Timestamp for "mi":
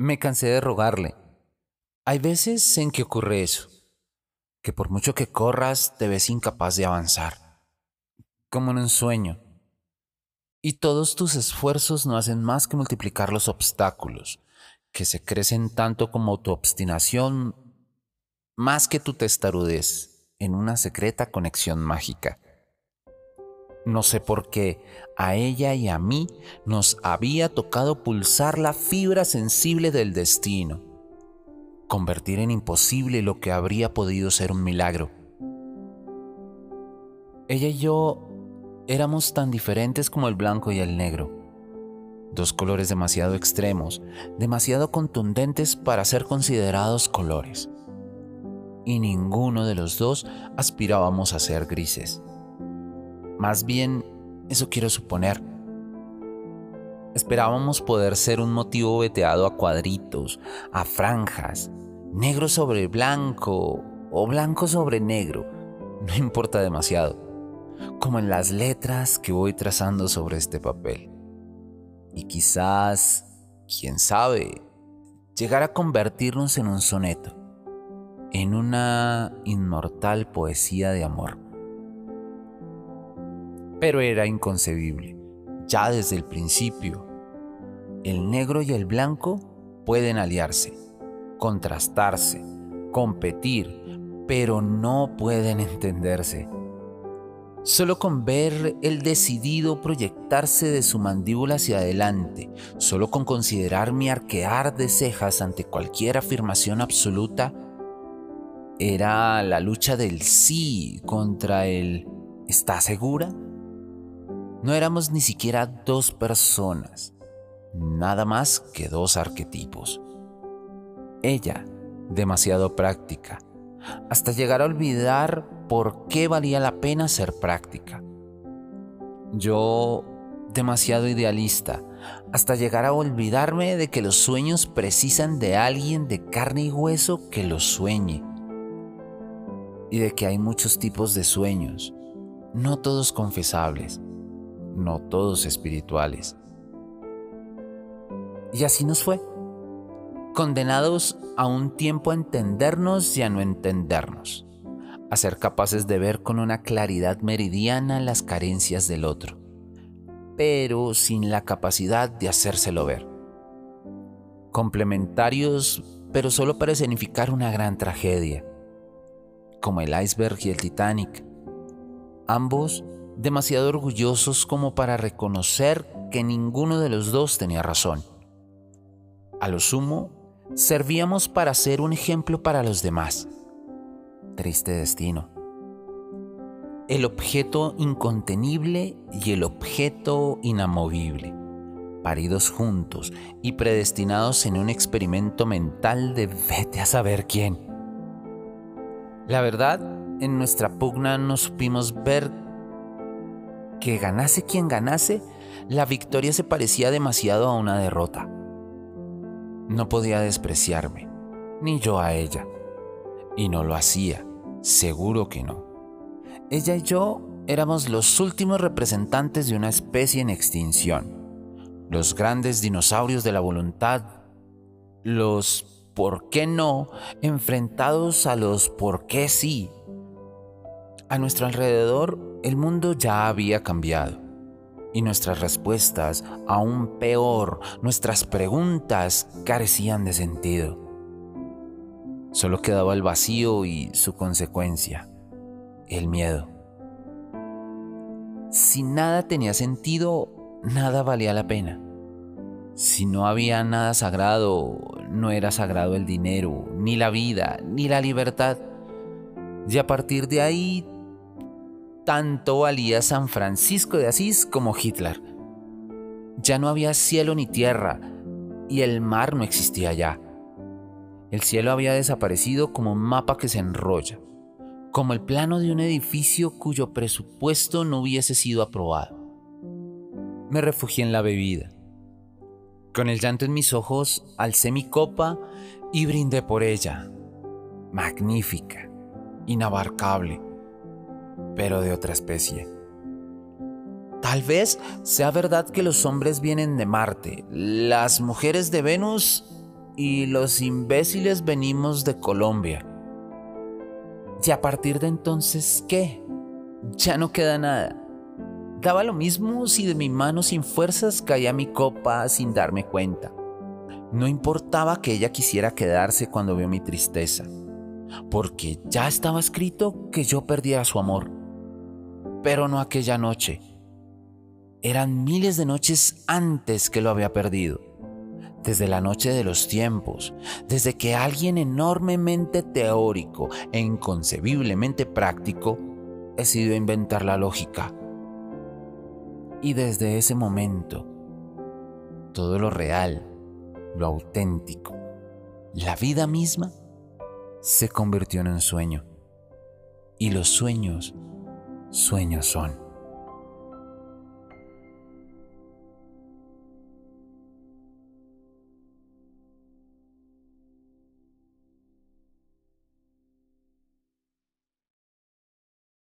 103.92-104.08, 284.72-284.88, 309.96-310.08, 311.52-311.66, 316.68-316.78